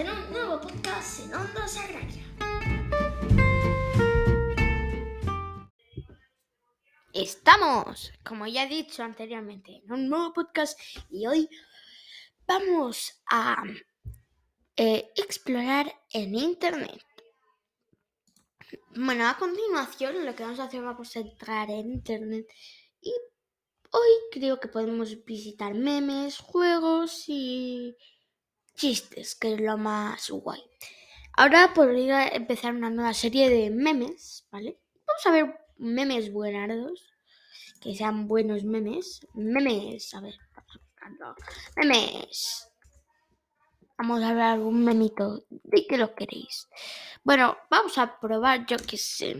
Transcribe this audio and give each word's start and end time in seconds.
en 0.00 0.08
un 0.08 0.32
nuevo 0.32 0.58
podcast 0.58 1.20
en 1.20 1.34
Onda. 1.34 1.66
Estamos, 7.12 8.10
como 8.24 8.46
ya 8.46 8.64
he 8.64 8.68
dicho 8.68 9.02
anteriormente, 9.02 9.82
en 9.84 9.92
un 9.92 10.08
nuevo 10.08 10.32
podcast 10.32 10.80
y 11.10 11.26
hoy 11.26 11.50
vamos 12.46 13.20
a 13.30 13.62
eh, 14.76 15.10
explorar 15.16 15.92
en 16.14 16.34
Internet. 16.34 17.04
Bueno, 18.96 19.28
a 19.28 19.36
continuación 19.36 20.24
lo 20.24 20.34
que 20.34 20.44
vamos 20.44 20.60
a 20.60 20.64
hacer 20.64 20.82
vamos 20.82 21.14
a 21.14 21.20
entrar 21.20 21.68
en 21.68 21.92
Internet 21.92 22.46
y 23.02 23.12
hoy 23.90 24.10
creo 24.32 24.60
que 24.60 24.68
podemos 24.68 25.26
visitar 25.26 25.74
memes, 25.74 26.38
juegos 26.38 27.24
y 27.26 27.94
chistes, 28.80 29.34
que 29.34 29.52
es 29.54 29.60
lo 29.60 29.76
más 29.76 30.30
guay. 30.30 30.62
Ahora 31.34 31.72
podría 31.74 32.28
empezar 32.28 32.74
una 32.74 32.88
nueva 32.88 33.12
serie 33.12 33.50
de 33.50 33.70
memes, 33.70 34.46
¿vale? 34.50 34.80
Vamos 35.06 35.26
a 35.26 35.30
ver 35.30 35.60
memes 35.76 36.32
buenardos, 36.32 37.06
que 37.80 37.94
sean 37.94 38.26
buenos 38.26 38.64
memes. 38.64 39.26
Memes, 39.34 40.14
a 40.14 40.20
ver, 40.22 40.34
memes. 41.76 42.68
Vamos 43.98 44.22
a 44.22 44.32
ver 44.32 44.42
algún 44.42 44.82
memito. 44.82 45.44
¿De 45.50 45.86
qué 45.86 45.98
lo 45.98 46.14
queréis? 46.14 46.68
Bueno, 47.22 47.58
vamos 47.70 47.98
a 47.98 48.18
probar, 48.18 48.64
yo 48.64 48.78
que 48.78 48.96
sé, 48.96 49.36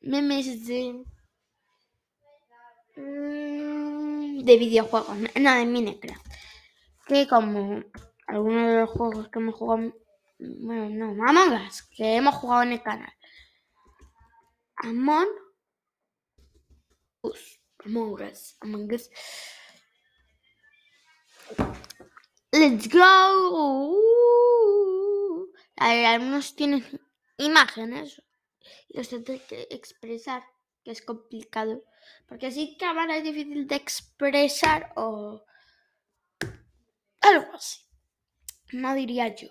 memes 0.00 0.66
de... 0.66 1.04
Mm, 2.96 4.44
de 4.44 4.56
videojuegos, 4.56 5.16
no, 5.40 5.54
de 5.54 5.66
Minecraft. 5.66 6.26
Que 7.06 7.26
como 7.26 7.82
algunos 8.28 8.68
de 8.68 8.80
los 8.80 8.90
juegos 8.90 9.28
que 9.30 9.38
hemos 9.38 9.54
jugado, 9.54 9.94
bueno, 10.38 11.14
no, 11.14 11.24
Among 11.26 11.66
Us, 11.66 11.82
que 11.82 12.16
hemos 12.16 12.34
jugado 12.34 12.62
en 12.62 12.72
el 12.72 12.82
canal. 12.82 13.12
Among 14.76 15.28
Us, 17.22 17.60
Among 17.84 18.22
Us, 18.22 18.56
Among 18.60 18.92
Us. 18.92 19.10
Let's 22.52 22.88
go. 22.90 23.96
Algunos 25.76 26.54
tienen 26.54 26.84
imágenes 27.38 28.22
y 28.88 28.98
los 28.98 29.08
tengo 29.08 29.24
que 29.24 29.68
expresar, 29.70 30.44
que 30.84 30.90
es 30.90 31.00
complicado. 31.02 31.82
Porque 32.26 32.48
así 32.48 32.76
cámara 32.78 33.16
es 33.16 33.24
difícil 33.24 33.66
de 33.66 33.76
expresar 33.76 34.92
o 34.96 35.44
algo 37.20 37.54
así. 37.54 37.87
No 38.72 38.94
diría 38.94 39.34
yo. 39.34 39.48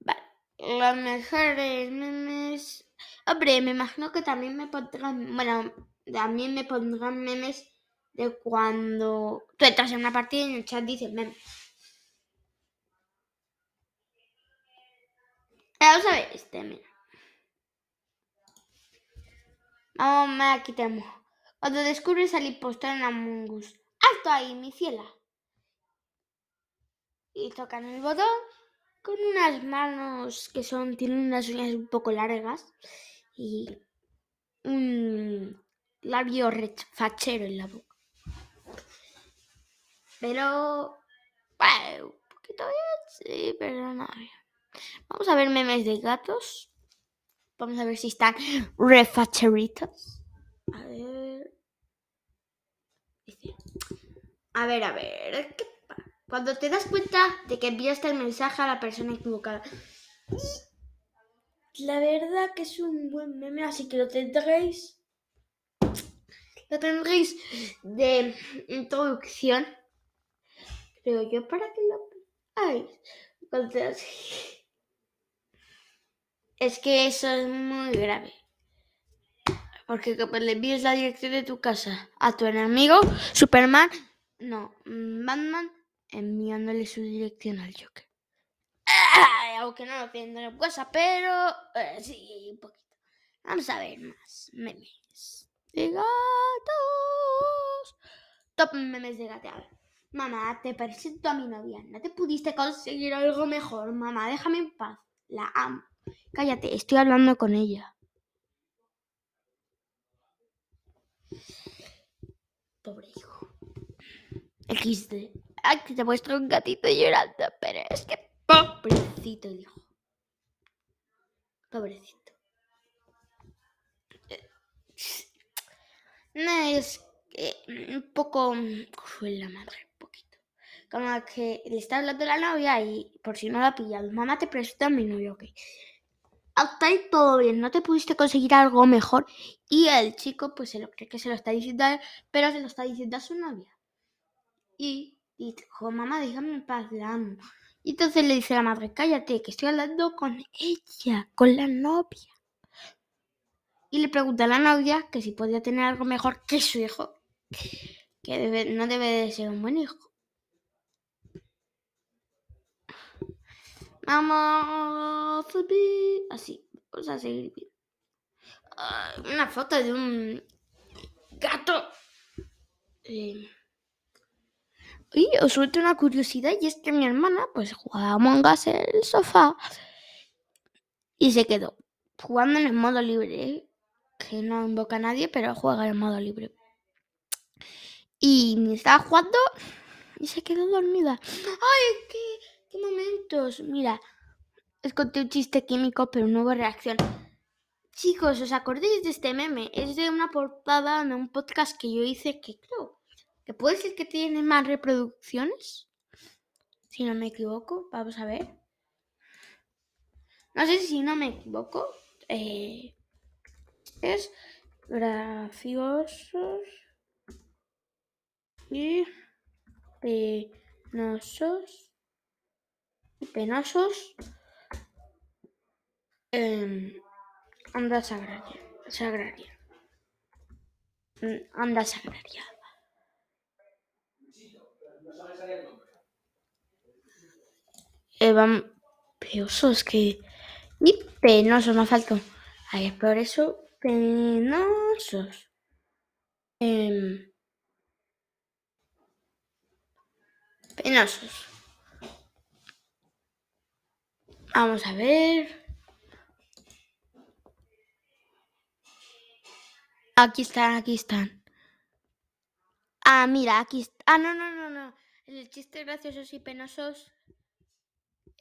Vale. 0.00 0.22
Los 0.58 0.96
mejores 0.96 1.90
memes. 1.90 2.88
Hombre, 3.26 3.60
me 3.60 3.72
imagino 3.72 4.12
que 4.12 4.22
también 4.22 4.56
me 4.56 4.68
pondrán. 4.68 5.36
Bueno, 5.36 5.72
también 6.12 6.54
me 6.54 6.64
pondrán 6.64 7.22
memes 7.22 7.68
de 8.14 8.36
cuando 8.42 9.44
tú 9.56 9.64
entras 9.64 9.92
en 9.92 9.98
una 9.98 10.12
partida 10.12 10.42
y 10.42 10.50
en 10.50 10.56
el 10.56 10.64
chat 10.64 10.84
dices 10.84 11.12
memes. 11.12 11.36
Vamos 15.80 16.06
a 16.06 16.12
ver 16.12 16.28
este, 16.32 16.62
mira. 16.62 16.88
Vamos, 19.94 20.60
aquí 20.60 20.72
tenemos. 20.72 21.04
Cuando 21.58 21.80
descubres 21.80 22.34
al 22.34 22.46
impostor 22.46 22.90
en 22.90 23.02
Among 23.02 23.50
Us. 23.50 23.74
¡Alto 24.00 24.30
ahí, 24.30 24.54
mi 24.54 24.72
ciela! 24.72 25.04
Y 27.34 27.50
tocan 27.50 27.84
el 27.84 28.02
botón 28.02 28.26
con 29.02 29.16
unas 29.20 29.62
manos 29.64 30.48
que 30.52 30.62
son, 30.62 30.96
tienen 30.96 31.18
unas 31.18 31.48
uñas 31.48 31.74
un 31.74 31.88
poco 31.88 32.12
largas 32.12 32.64
y 33.36 33.78
un 34.64 35.60
labio 36.02 36.50
fachero 36.92 37.44
en 37.44 37.58
la 37.58 37.66
boca. 37.66 37.96
Pero, 40.20 40.98
un 42.04 42.28
poquito 42.28 42.64
bien, 42.64 43.00
sí, 43.08 43.56
pero 43.58 43.92
no. 43.92 44.06
Vamos 45.08 45.28
a 45.28 45.34
ver 45.34 45.50
memes 45.50 45.84
de 45.84 45.98
gatos. 45.98 46.70
Vamos 47.58 47.78
a 47.78 47.84
ver 47.84 47.96
si 47.96 48.08
están 48.08 48.34
refacheritos. 48.78 50.22
A 50.72 50.84
ver. 50.86 51.52
A 54.54 54.66
ver, 54.66 54.84
a 54.84 54.92
ver. 54.92 55.56
¿Qué 55.56 55.64
cuando 56.32 56.56
te 56.56 56.70
das 56.70 56.86
cuenta 56.86 57.18
de 57.46 57.58
que 57.58 57.66
enviaste 57.66 58.08
el 58.08 58.14
mensaje 58.14 58.62
a 58.62 58.66
la 58.66 58.80
persona 58.80 59.12
equivocada. 59.12 59.62
La 61.80 62.00
verdad 62.00 62.54
que 62.56 62.62
es 62.62 62.78
un 62.78 63.10
buen 63.10 63.38
meme, 63.38 63.64
así 63.64 63.86
que 63.86 63.98
lo 63.98 64.08
tendréis. 64.08 64.98
Lo 66.70 66.78
tendréis 66.78 67.36
de 67.82 68.34
introducción. 68.68 69.66
Creo 71.04 71.30
yo 71.30 71.46
para 71.46 71.66
que 71.70 71.80
lo 71.82 72.08
Ay, 72.54 72.88
Es 76.56 76.78
que 76.78 77.08
eso 77.08 77.28
es 77.28 77.46
muy 77.46 77.92
grave. 77.92 78.32
Porque 79.86 80.16
que 80.16 80.40
le 80.40 80.52
envíes 80.52 80.82
la 80.82 80.92
dirección 80.92 81.32
de 81.32 81.42
tu 81.42 81.60
casa 81.60 82.08
a 82.18 82.34
tu 82.34 82.46
enemigo, 82.46 83.00
Superman, 83.34 83.90
no, 84.38 84.74
Batman, 84.86 85.70
enviándole 86.12 86.86
su 86.86 87.00
dirección 87.00 87.58
al 87.58 87.74
Joker. 87.74 88.06
Aunque 89.58 89.86
no 89.86 89.98
lo 89.98 90.10
tienen 90.10 90.36
en 90.38 90.58
WhatsApp, 90.60 90.90
pero 90.92 91.50
eh, 91.74 91.98
sí, 92.00 92.48
un 92.50 92.60
poquito. 92.60 92.82
Vamos 93.44 93.68
a 93.70 93.78
ver 93.78 93.98
más 93.98 94.50
memes 94.52 95.48
de 95.72 95.90
gatos. 95.90 96.04
Top 98.54 98.74
memes 98.74 99.18
de 99.18 99.26
gatear. 99.26 99.68
Mamá, 100.12 100.60
te 100.62 100.74
presento 100.74 101.28
a 101.28 101.34
mi 101.34 101.46
novia. 101.46 101.82
¿No 101.88 102.00
te 102.00 102.10
pudiste 102.10 102.54
conseguir 102.54 103.14
algo 103.14 103.46
mejor? 103.46 103.92
Mamá, 103.92 104.28
déjame 104.28 104.58
en 104.58 104.76
paz. 104.76 104.98
La 105.28 105.50
amo. 105.54 105.82
Cállate, 106.32 106.74
estoy 106.74 106.98
hablando 106.98 107.36
con 107.36 107.54
ella. 107.54 107.96
Pobre 112.82 113.08
hijo. 113.16 113.48
XD. 114.68 115.30
Aquí 115.62 115.94
te 115.94 116.04
muestro 116.04 116.36
un 116.36 116.48
gatito 116.48 116.88
llorando, 116.88 117.44
pero 117.60 117.80
es 117.88 118.04
que 118.04 118.30
pobrecito 118.46 119.48
hijo. 119.48 119.80
Pobrecito. 121.70 122.32
No, 126.34 126.62
es 126.74 127.00
un 127.68 128.10
poco 128.12 128.54
cruel 128.90 129.40
la 129.40 129.48
madre, 129.48 129.76
un 129.92 129.98
poquito. 129.98 130.38
Como 130.90 131.24
que 131.24 131.62
le 131.66 131.78
está 131.78 131.98
hablando 131.98 132.24
la 132.24 132.38
novia 132.38 132.80
y 132.80 133.10
por 133.22 133.36
si 133.36 133.48
no 133.48 133.60
la 133.60 133.68
ha 133.68 133.74
pillado, 133.74 134.10
mamá 134.12 134.38
te 134.38 134.46
presta 134.46 134.86
a 134.86 134.90
mi 134.90 135.04
novio, 135.04 135.34
ok. 135.34 135.44
Hasta 136.54 136.86
ahí 136.86 137.08
todo 137.10 137.38
bien, 137.38 137.60
no 137.60 137.70
te 137.70 137.80
pudiste 137.80 138.14
conseguir 138.14 138.52
algo 138.52 138.84
mejor 138.86 139.26
y 139.68 139.88
el 139.88 140.14
chico 140.16 140.54
pues 140.54 140.70
se 140.70 140.78
lo 140.78 140.90
cree 140.90 141.08
que 141.08 141.18
se 141.18 141.28
lo 141.28 141.34
está 141.34 141.50
diciendo 141.50 141.84
a 141.84 141.94
él, 141.94 142.00
pero 142.30 142.50
se 142.50 142.60
lo 142.60 142.66
está 142.66 142.82
diciendo 142.82 143.16
a 143.16 143.20
su 143.20 143.34
novia. 143.34 143.74
Y 144.76 145.16
y 145.42 145.52
dijo, 145.52 145.90
mamá, 145.90 146.20
déjame 146.20 146.54
en 146.54 146.66
paz, 146.66 146.90
la 146.92 147.14
amo. 147.14 147.36
Y 147.82 147.90
entonces 147.90 148.24
le 148.24 148.34
dice 148.34 148.54
a 148.54 148.58
la 148.58 148.62
madre, 148.62 148.92
cállate, 148.92 149.42
que 149.42 149.50
estoy 149.50 149.68
hablando 149.68 150.14
con 150.14 150.44
ella, 150.52 151.28
con 151.34 151.56
la 151.56 151.66
novia. 151.66 152.30
Y 153.90 153.98
le 154.00 154.08
pregunta 154.08 154.44
a 154.44 154.46
la 154.46 154.58
novia 154.58 155.08
que 155.10 155.20
si 155.20 155.32
podía 155.32 155.62
tener 155.62 155.84
algo 155.84 156.04
mejor 156.04 156.44
que 156.46 156.60
su 156.60 156.78
hijo, 156.78 157.20
que 158.22 158.66
no 158.70 158.86
debe 158.86 159.06
de 159.06 159.32
ser 159.32 159.50
un 159.50 159.60
buen 159.62 159.76
hijo. 159.76 160.12
Vamos 164.06 165.46
así, 166.30 166.66
vamos 166.90 167.08
a 167.08 167.18
seguir 167.18 167.52
una 169.24 169.48
foto 169.48 169.76
de 169.76 169.92
un 169.92 170.42
gato. 171.32 171.88
Eh, 173.04 173.48
y 175.14 175.28
os 175.42 175.52
suelto 175.52 175.80
una 175.80 175.96
curiosidad 175.96 176.52
y 176.60 176.66
es 176.66 176.76
que 176.76 176.92
mi 176.92 177.06
hermana 177.06 177.46
pues 177.54 177.72
jugaba 177.72 178.12
Among 178.12 178.46
Us 178.46 178.66
en 178.66 178.76
el 178.76 179.04
sofá 179.04 179.56
y 181.18 181.32
se 181.32 181.46
quedó 181.46 181.76
jugando 182.22 182.60
en 182.60 182.66
el 182.66 182.72
modo 182.72 183.02
libre, 183.02 183.68
que 184.18 184.42
no 184.42 184.64
invoca 184.64 184.96
a 184.96 185.00
nadie, 185.00 185.28
pero 185.28 185.54
juega 185.54 185.88
en 185.88 185.96
modo 185.98 186.18
libre. 186.20 186.54
Y 188.18 188.56
me 188.58 188.74
estaba 188.74 189.02
jugando 189.02 189.38
y 190.20 190.28
se 190.28 190.42
quedó 190.42 190.66
dormida. 190.68 191.20
¡Ay, 191.22 192.18
qué, 192.70 192.78
momentos! 192.78 193.60
Mira, 193.60 194.00
les 194.82 194.94
un 194.96 195.28
chiste 195.28 195.66
químico, 195.66 196.10
pero 196.10 196.28
no 196.28 196.42
hubo 196.42 196.54
reacción. 196.54 196.96
Chicos, 197.94 198.40
¿os 198.40 198.52
acordáis 198.52 199.02
de 199.02 199.10
este 199.10 199.34
meme? 199.34 199.70
Es 199.74 199.96
de 199.96 200.08
una 200.08 200.30
portada 200.30 201.04
de 201.04 201.14
un 201.14 201.28
podcast 201.28 201.76
que 201.78 201.92
yo 201.92 202.02
hice 202.02 202.40
que 202.40 202.58
creo 202.58 202.91
que 203.44 203.54
puede 203.54 203.76
ser 203.76 203.94
que 203.94 204.04
tiene 204.04 204.42
más 204.42 204.66
reproducciones. 204.66 205.88
Si 206.88 207.04
no 207.04 207.14
me 207.14 207.28
equivoco, 207.28 207.88
vamos 207.90 208.18
a 208.18 208.26
ver. 208.26 208.48
No 210.54 210.66
sé 210.66 210.78
si 210.78 211.00
no 211.00 211.16
me 211.16 211.28
equivoco. 211.28 211.88
eh, 212.28 212.94
es 214.00 214.30
graciosos 214.88 216.60
y 218.70 219.04
penosos 220.00 221.92
y 223.20 223.26
penosos 223.26 224.14
onda 227.74 228.02
sagraria, 228.02 228.60
sagraria. 228.88 229.58
Mm, 231.20 231.40
Onda 231.62 231.84
sagraria. 231.84 232.42
Eh, 238.24 238.32
vam- 238.38 238.64
peosos 239.22 239.78
que 239.88 240.02
y 240.88 240.92
penosos 241.24 241.74
me 241.76 241.86
faltó. 241.92 242.16
Ahí 242.72 242.90
por 243.00 243.16
eso 243.24 243.42
penosos. 243.80 245.34
Em, 246.60 247.32
penosos. 250.76 251.32
Vamos 254.54 254.82
a 254.86 254.92
ver. 254.92 255.44
Aquí 260.24 260.42
están, 260.42 260.70
aquí 260.76 260.94
están. 260.94 261.26
Ah, 263.04 263.26
mira, 263.26 263.58
aquí. 263.60 263.86
Ah, 264.06 264.18
no, 264.18 264.30
no, 264.34 264.48
no, 264.58 264.70
no. 264.70 264.94
El 265.26 265.48
chiste 265.50 265.84
graciosos 265.84 266.32
y 266.34 266.38
penosos 266.38 267.10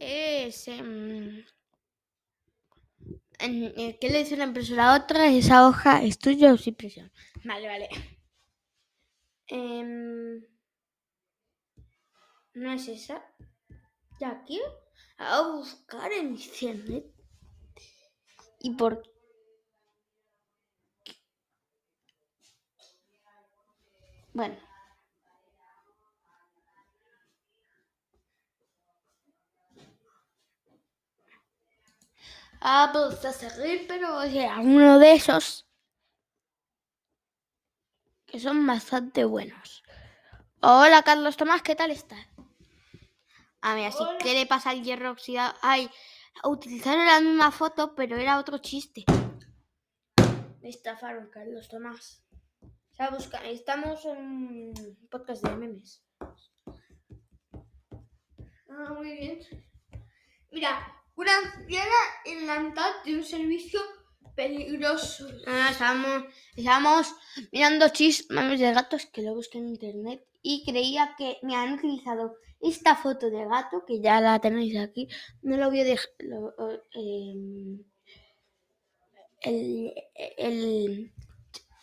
es. 0.01 0.67
em, 0.67 1.45
en- 3.39 3.97
¿Qué 3.99 4.09
le 4.09 4.19
dice 4.19 4.35
una 4.35 4.45
impresora 4.45 4.93
a 4.93 4.97
otra? 5.03 5.27
Esa 5.27 5.67
hoja 5.67 6.03
es 6.03 6.17
tuya 6.19 6.53
o 6.53 6.57
sin 6.57 6.75
presión. 6.75 7.11
Vale, 7.43 7.67
vale. 7.67 7.89
Em, 9.47 10.41
no 12.53 12.71
es 12.73 12.87
esa. 12.87 13.23
Ya 14.19 14.29
aquí. 14.31 14.59
A 15.17 15.41
buscar 15.51 16.11
en 16.13 16.31
internet. 16.31 17.05
¿Y 18.59 18.71
por 18.75 19.01
qué? 19.01 19.11
Bueno. 24.33 24.55
Ah, 32.61 32.89
pues 32.93 33.23
a 33.25 33.33
seguir, 33.33 33.85
pero 33.87 34.21
era 34.21 34.59
uno 34.59 34.99
de 34.99 35.13
esos 35.13 35.65
que 38.27 38.39
son 38.39 38.65
bastante 38.65 39.25
buenos. 39.25 39.83
Hola, 40.61 41.01
Carlos 41.03 41.35
Tomás, 41.35 41.61
¿qué 41.63 41.75
tal 41.75 41.91
estás? 41.91 42.19
Ah, 43.61 43.75
mira, 43.75 43.91
sí, 43.91 44.03
¿qué 44.19 44.33
le 44.33 44.45
pasa 44.45 44.69
al 44.69 44.83
hierro 44.83 45.11
oxidado? 45.11 45.53
Ay, 45.61 45.89
utilizaron 46.45 47.05
la 47.05 47.19
misma 47.19 47.51
foto, 47.51 47.93
pero 47.95 48.15
era 48.15 48.39
otro 48.39 48.59
chiste. 48.59 49.03
Me 50.61 50.69
estafaron, 50.69 51.29
Carlos 51.29 51.67
Tomás. 51.67 52.23
Sea, 52.93 53.09
busca- 53.09 53.43
Estamos 53.43 54.05
en 54.05 54.17
un 54.17 55.07
podcast 55.09 55.43
de 55.43 55.55
memes. 55.57 56.03
Ah, 58.69 58.93
muy 58.95 59.11
bien. 59.17 59.39
Mira, 60.51 61.00
una 61.15 61.37
anciana 61.37 61.95
en 62.25 62.47
la 62.47 62.59
mitad 62.59 62.91
de 63.05 63.15
un 63.15 63.23
servicio 63.23 63.79
peligroso. 64.35 65.27
Ah, 65.47 65.69
estábamos, 65.71 66.23
estábamos 66.55 67.13
mirando 67.51 67.89
chis 67.89 68.27
memes 68.29 68.59
de 68.59 68.73
gatos 68.73 69.05
que 69.07 69.21
lo 69.21 69.35
busqué 69.35 69.57
en 69.59 69.69
internet 69.69 70.25
y 70.41 70.63
creía 70.65 71.15
que 71.17 71.37
me 71.43 71.55
han 71.55 71.73
utilizado 71.73 72.35
esta 72.61 72.95
foto 72.95 73.29
de 73.29 73.45
gato, 73.45 73.83
que 73.85 73.99
ya 74.01 74.21
la 74.21 74.39
tenéis 74.39 74.77
aquí. 74.77 75.07
No 75.41 75.57
lo 75.57 75.69
voy 75.69 75.81
a 75.81 75.83
dejar. 75.83 76.09
em, 76.93 77.83
el, 79.41 79.93
el- 80.37 81.11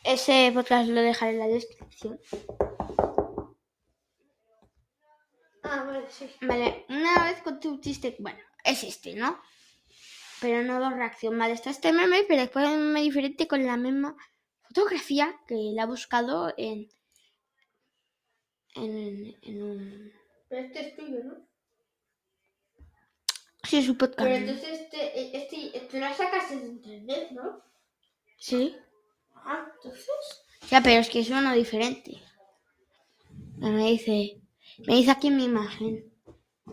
ese 0.05 0.51
podcast 0.55 0.89
lo 0.89 1.01
dejaré 1.03 1.33
en 1.33 1.39
la 1.41 1.49
descripción. 1.49 2.19
Ah, 5.71 5.85
vale, 5.85 6.07
sí. 6.11 6.31
Vale, 6.41 6.87
una 6.89 7.25
vez 7.25 7.43
conté 7.43 7.69
un 7.69 7.81
chiste, 7.81 8.17
bueno, 8.19 8.39
es 8.65 8.85
este, 8.85 9.15
¿no? 9.15 9.41
Pero 10.41 10.63
no 10.63 10.91
reacción. 10.91 11.39
Vale, 11.39 11.55
está 11.55 11.71
este 11.71 11.93
meme, 11.93 12.25
pero 12.29 12.43
después 12.43 12.67
hay 12.67 12.75
un 12.75 12.87
meme 12.89 13.03
diferente 13.03 13.49
con 13.49 13.65
la 13.67 13.77
misma 13.77 14.17
fotografía 14.63 15.35
que 15.47 15.73
la 15.75 15.83
ha 15.83 15.87
buscado 15.87 16.55
en. 16.57 16.89
en, 18.75 19.37
en 19.43 19.63
un. 19.63 20.13
Pero 20.49 20.67
este 20.67 20.89
es 20.89 20.97
tuyo, 20.97 21.25
¿no? 21.25 21.49
Sí, 23.65 23.79
es 23.79 23.89
un 23.89 23.99
podcast. 23.99 24.21
Pero 24.21 24.37
entonces 24.37 24.81
este, 24.81 25.37
este, 25.37 25.81
tú 25.91 25.99
la 25.99 26.15
sacas 26.15 26.51
de 26.51 26.57
internet, 26.57 27.31
¿no? 27.33 27.63
Sí. 28.39 28.77
Ah, 29.35 29.67
entonces. 29.75 30.07
Ya, 30.71 30.81
pero 30.81 31.01
es 31.01 31.11
que 31.11 31.21
es 31.21 31.31
uno 31.31 31.53
diferente. 31.53 32.23
Me 33.57 33.91
dice. 33.91 34.41
Dice 34.79 35.11
aquí 35.11 35.31
mi 35.31 35.45
imagen. 35.45 36.13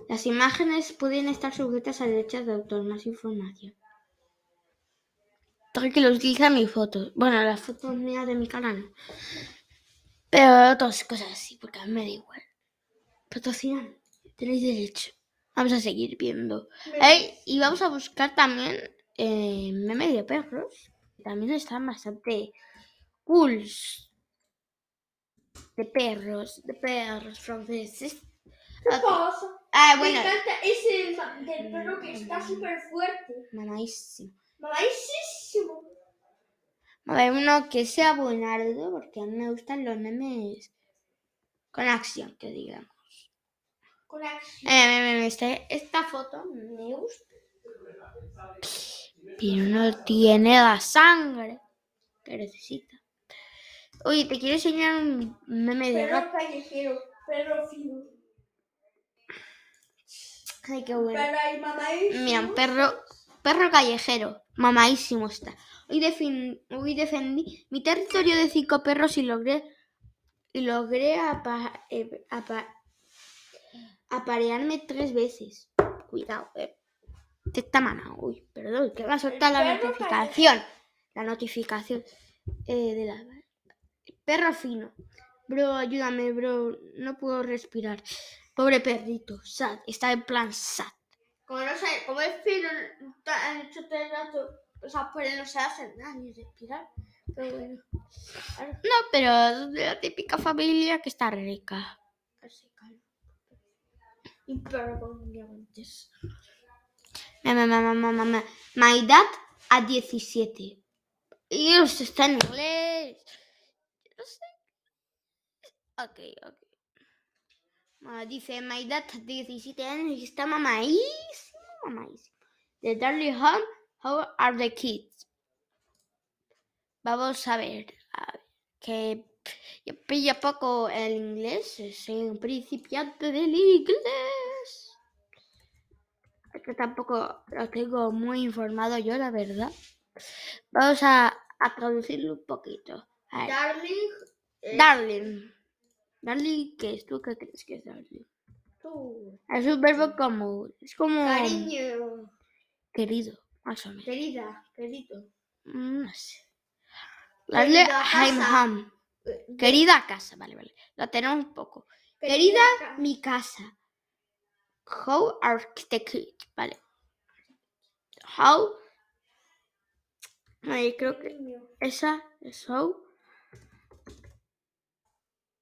Las 0.07 0.25
imágenes 0.25 0.93
pueden 0.93 1.27
estar 1.27 1.53
sujetas 1.53 2.01
a 2.01 2.07
derechos 2.07 2.45
de 2.45 2.53
autor. 2.53 2.83
Más 2.83 3.05
información. 3.05 3.75
Tengo 5.73 5.93
que 5.93 6.01
lo 6.01 6.09
utiliza 6.09 6.49
mi 6.49 6.67
foto. 6.67 7.11
Bueno, 7.15 7.41
las 7.43 7.59
fotos 7.59 7.95
mías 7.95 8.25
de 8.27 8.35
mi 8.35 8.47
canal. 8.47 8.79
no. 8.79 8.93
Pero 10.29 10.71
otras 10.71 11.03
cosas 11.03 11.31
así, 11.31 11.57
porque 11.57 11.79
a 11.79 11.85
mí 11.85 11.93
me 11.93 12.01
da 12.01 12.09
igual. 12.09 12.41
Patrocinan. 13.29 13.97
Tenéis 14.35 14.61
derecho. 14.63 15.11
Vamos 15.55 15.73
a 15.73 15.79
seguir 15.79 16.17
viendo. 16.17 16.67
Y 17.45 17.59
vamos 17.59 17.81
a 17.81 17.89
buscar 17.89 18.35
también 18.35 18.77
eh, 19.17 19.71
memes 19.73 20.13
de 20.13 20.23
perros. 20.23 20.91
También 21.23 21.53
están 21.53 21.85
bastante 21.87 22.51
cool. 23.23 23.65
De 25.75 25.85
perros, 25.85 26.61
de 26.63 26.73
perros 26.73 27.39
franceses. 27.39 28.21
¿Qué 28.43 28.89
pasa? 28.89 29.47
Ah, 29.71 29.93
Me 29.95 29.99
bueno. 29.99 30.19
encanta 30.19 30.51
ese 30.63 31.15
del 31.41 31.71
perro 31.71 31.99
que 31.99 32.13
está 32.13 32.45
súper 32.47 32.79
fuerte. 32.89 33.47
Mamadísimo. 33.51 34.31
Mamadísimo. 34.59 35.83
A 37.07 37.13
ver, 37.15 37.31
uno 37.33 37.67
que 37.69 37.85
sea 37.85 38.13
buenardo, 38.13 38.91
porque 38.91 39.19
a 39.19 39.25
mí 39.25 39.37
me 39.37 39.51
gustan 39.51 39.83
los 39.85 39.97
memes 39.97 40.71
con 41.71 41.87
acción, 41.87 42.35
que 42.39 42.51
digamos. 42.51 42.87
Con 44.07 44.23
acción. 44.23 44.71
Eh, 44.71 44.87
me- 44.87 45.01
me- 45.01 45.19
me- 45.19 45.27
este- 45.27 45.67
esta 45.69 46.03
foto 46.03 46.45
me 46.45 46.95
gusta. 46.95 47.25
Pero 49.37 49.63
no 49.63 50.03
tiene 50.05 50.55
la 50.57 50.79
sangre 50.79 51.59
que 52.23 52.37
necesita. 52.37 52.94
Oye, 54.05 54.25
te 54.25 54.39
quiero 54.39 54.55
enseñar 54.55 54.95
un 55.01 55.37
meme 55.47 55.91
de 55.91 56.07
gato. 56.07 56.31
Perro 56.31 56.37
callejero, 56.45 56.99
perro 57.27 57.67
fino. 57.67 58.03
Ay, 60.67 60.83
qué 60.83 60.95
bueno. 60.95 61.19
Pero. 61.19 62.19
Mira, 62.23 62.51
perro, 62.55 62.93
perro 63.41 63.69
callejero. 63.71 64.41
Mamadísimo 64.55 65.27
está. 65.27 65.55
Hoy, 65.89 65.99
defin- 65.99 66.61
hoy 66.71 66.95
defendí 66.95 67.67
mi 67.69 67.83
territorio 67.83 68.35
de 68.35 68.49
cinco 68.49 68.81
perros 68.83 69.17
y 69.17 69.23
logré 69.23 69.63
y 70.53 70.61
logré 70.61 71.19
apa- 71.19 71.85
eh, 71.89 72.25
apa- 72.29 72.67
aparearme 74.09 74.79
tres 74.87 75.13
veces. 75.13 75.69
Cuidado, 76.09 76.49
eh. 76.55 76.77
Te 77.53 77.59
está 77.59 77.81
mano. 77.81 78.15
Uy, 78.17 78.47
perdón, 78.53 78.93
que 78.95 79.03
va 79.05 79.15
a 79.15 79.19
soltar 79.19 79.51
la 79.51 79.59
notificación. 79.75 80.63
La 81.13 81.23
notificación 81.23 82.03
eh, 82.67 82.93
de 82.95 83.05
la. 83.05 83.34
Perro 84.25 84.53
fino. 84.53 84.93
Bro, 85.47 85.73
ayúdame, 85.73 86.31
bro. 86.31 86.77
No 86.97 87.17
puedo 87.17 87.43
respirar. 87.43 88.01
Pobre 88.55 88.79
perrito. 88.79 89.39
Sad. 89.43 89.79
Está 89.85 90.11
en 90.11 90.23
plan 90.23 90.51
sad. 90.51 90.85
Como 91.45 91.59
no 91.59 91.75
sé, 91.77 91.85
como 92.07 92.21
es 92.21 92.41
fino, 92.43 92.67
han 93.25 93.61
hecho 93.61 93.87
todo 93.87 93.99
el 93.99 94.09
rato, 94.09 94.49
o 94.81 94.89
sea, 94.89 95.11
pues 95.13 95.37
no 95.37 95.45
se 95.45 95.59
hacen 95.59 95.95
nada 95.95 96.15
ni 96.15 96.33
respirar. 96.33 96.87
Pero 97.35 97.57
bueno, 97.59 97.83
No, 98.59 98.95
pero 99.11 99.67
de 99.69 99.85
la 99.85 99.99
típica 99.99 100.39
familia 100.39 100.99
que 101.01 101.09
está 101.09 101.29
rica. 101.29 101.99
así 102.41 102.67
calma. 102.73 102.99
Y 104.47 104.57
perro 104.59 104.99
con 104.99 105.31
diamantes. 105.31 106.09
Mamá, 107.43 107.67
mamá, 107.67 107.93
mamá, 107.93 108.11
mamá. 108.11 108.43
My 108.75 109.05
dad 109.05 109.25
a 109.69 109.81
17. 109.81 110.81
Y 111.49 111.73
está 111.77 112.25
en 112.25 112.33
inglés. 112.33 113.17
Ok, 115.97 116.19
ok. 116.45 116.65
Ah, 118.05 118.25
dice, 118.25 118.57
a 118.57 118.61
17 118.61 119.83
años 119.83 120.17
y 120.19 120.25
está 120.25 120.45
mamadísimo, 120.45 121.59
mamadísimo. 121.85 122.35
de 122.81 122.95
Darling 122.95 123.33
Home, 123.33 123.65
How 124.03 124.27
Are 124.37 124.57
the 124.57 124.73
Kids? 124.73 125.27
Vamos 127.03 127.47
a 127.47 127.57
ver, 127.57 127.93
a 128.11 128.31
ver, 128.31 128.41
que 128.79 129.25
yo 129.85 129.93
pilla 130.05 130.39
poco 130.39 130.89
el 130.89 131.13
inglés, 131.13 131.77
soy 131.97 132.29
un 132.29 132.39
principiante 132.39 133.31
del 133.31 133.55
inglés. 133.55 134.91
Es 136.53 136.61
que 136.61 136.73
tampoco 136.73 137.43
lo 137.47 137.69
tengo 137.69 138.11
muy 138.11 138.43
informado 138.43 138.97
yo, 138.97 139.17
la 139.17 139.31
verdad. 139.31 139.71
Vamos 140.71 141.01
a, 141.03 141.27
a 141.59 141.75
traducirlo 141.75 142.33
un 142.33 142.45
poquito. 142.45 143.07
Darling. 143.31 144.77
darling. 144.77 145.51
Darling, 146.21 146.75
¿qué 146.77 146.93
es? 146.95 147.05
¿Tú 147.05 147.21
qué 147.21 147.35
crees 147.37 147.63
que 147.65 147.75
es 147.75 147.85
darling? 147.85 148.23
tú. 148.81 149.39
Es 149.49 149.65
un 149.65 149.81
verbo 149.81 150.15
como, 150.15 150.67
es 150.79 150.93
como 150.95 151.25
Cariño. 151.25 152.31
querido, 152.93 153.37
más 153.63 153.83
o 153.85 153.89
menos. 153.89 154.05
Querida. 154.05 154.63
Querido. 154.75 155.27
Mm, 155.65 156.03
No 156.03 156.13
sé. 156.13 156.37
Darle 157.47 157.73
Querida 157.85 158.03
I'm 158.13 158.39
home. 158.41 158.91
Eh, 159.25 159.45
Querida 159.57 160.05
casa, 160.07 160.35
vale, 160.35 160.55
vale. 160.55 160.75
Lo 160.97 161.09
tenemos 161.09 161.45
un 161.45 161.53
poco. 161.53 161.87
Querida 162.19 162.61
ca- 162.79 162.97
mi 162.97 163.19
casa. 163.21 163.77
How 165.07 165.39
kids? 165.89 166.47
Vale. 166.55 166.79
How. 168.37 168.71
Ay, 170.61 170.95
creo 170.97 171.19
que 171.19 171.37
esa 171.79 172.23
es 172.41 172.69
how. 172.69 173.03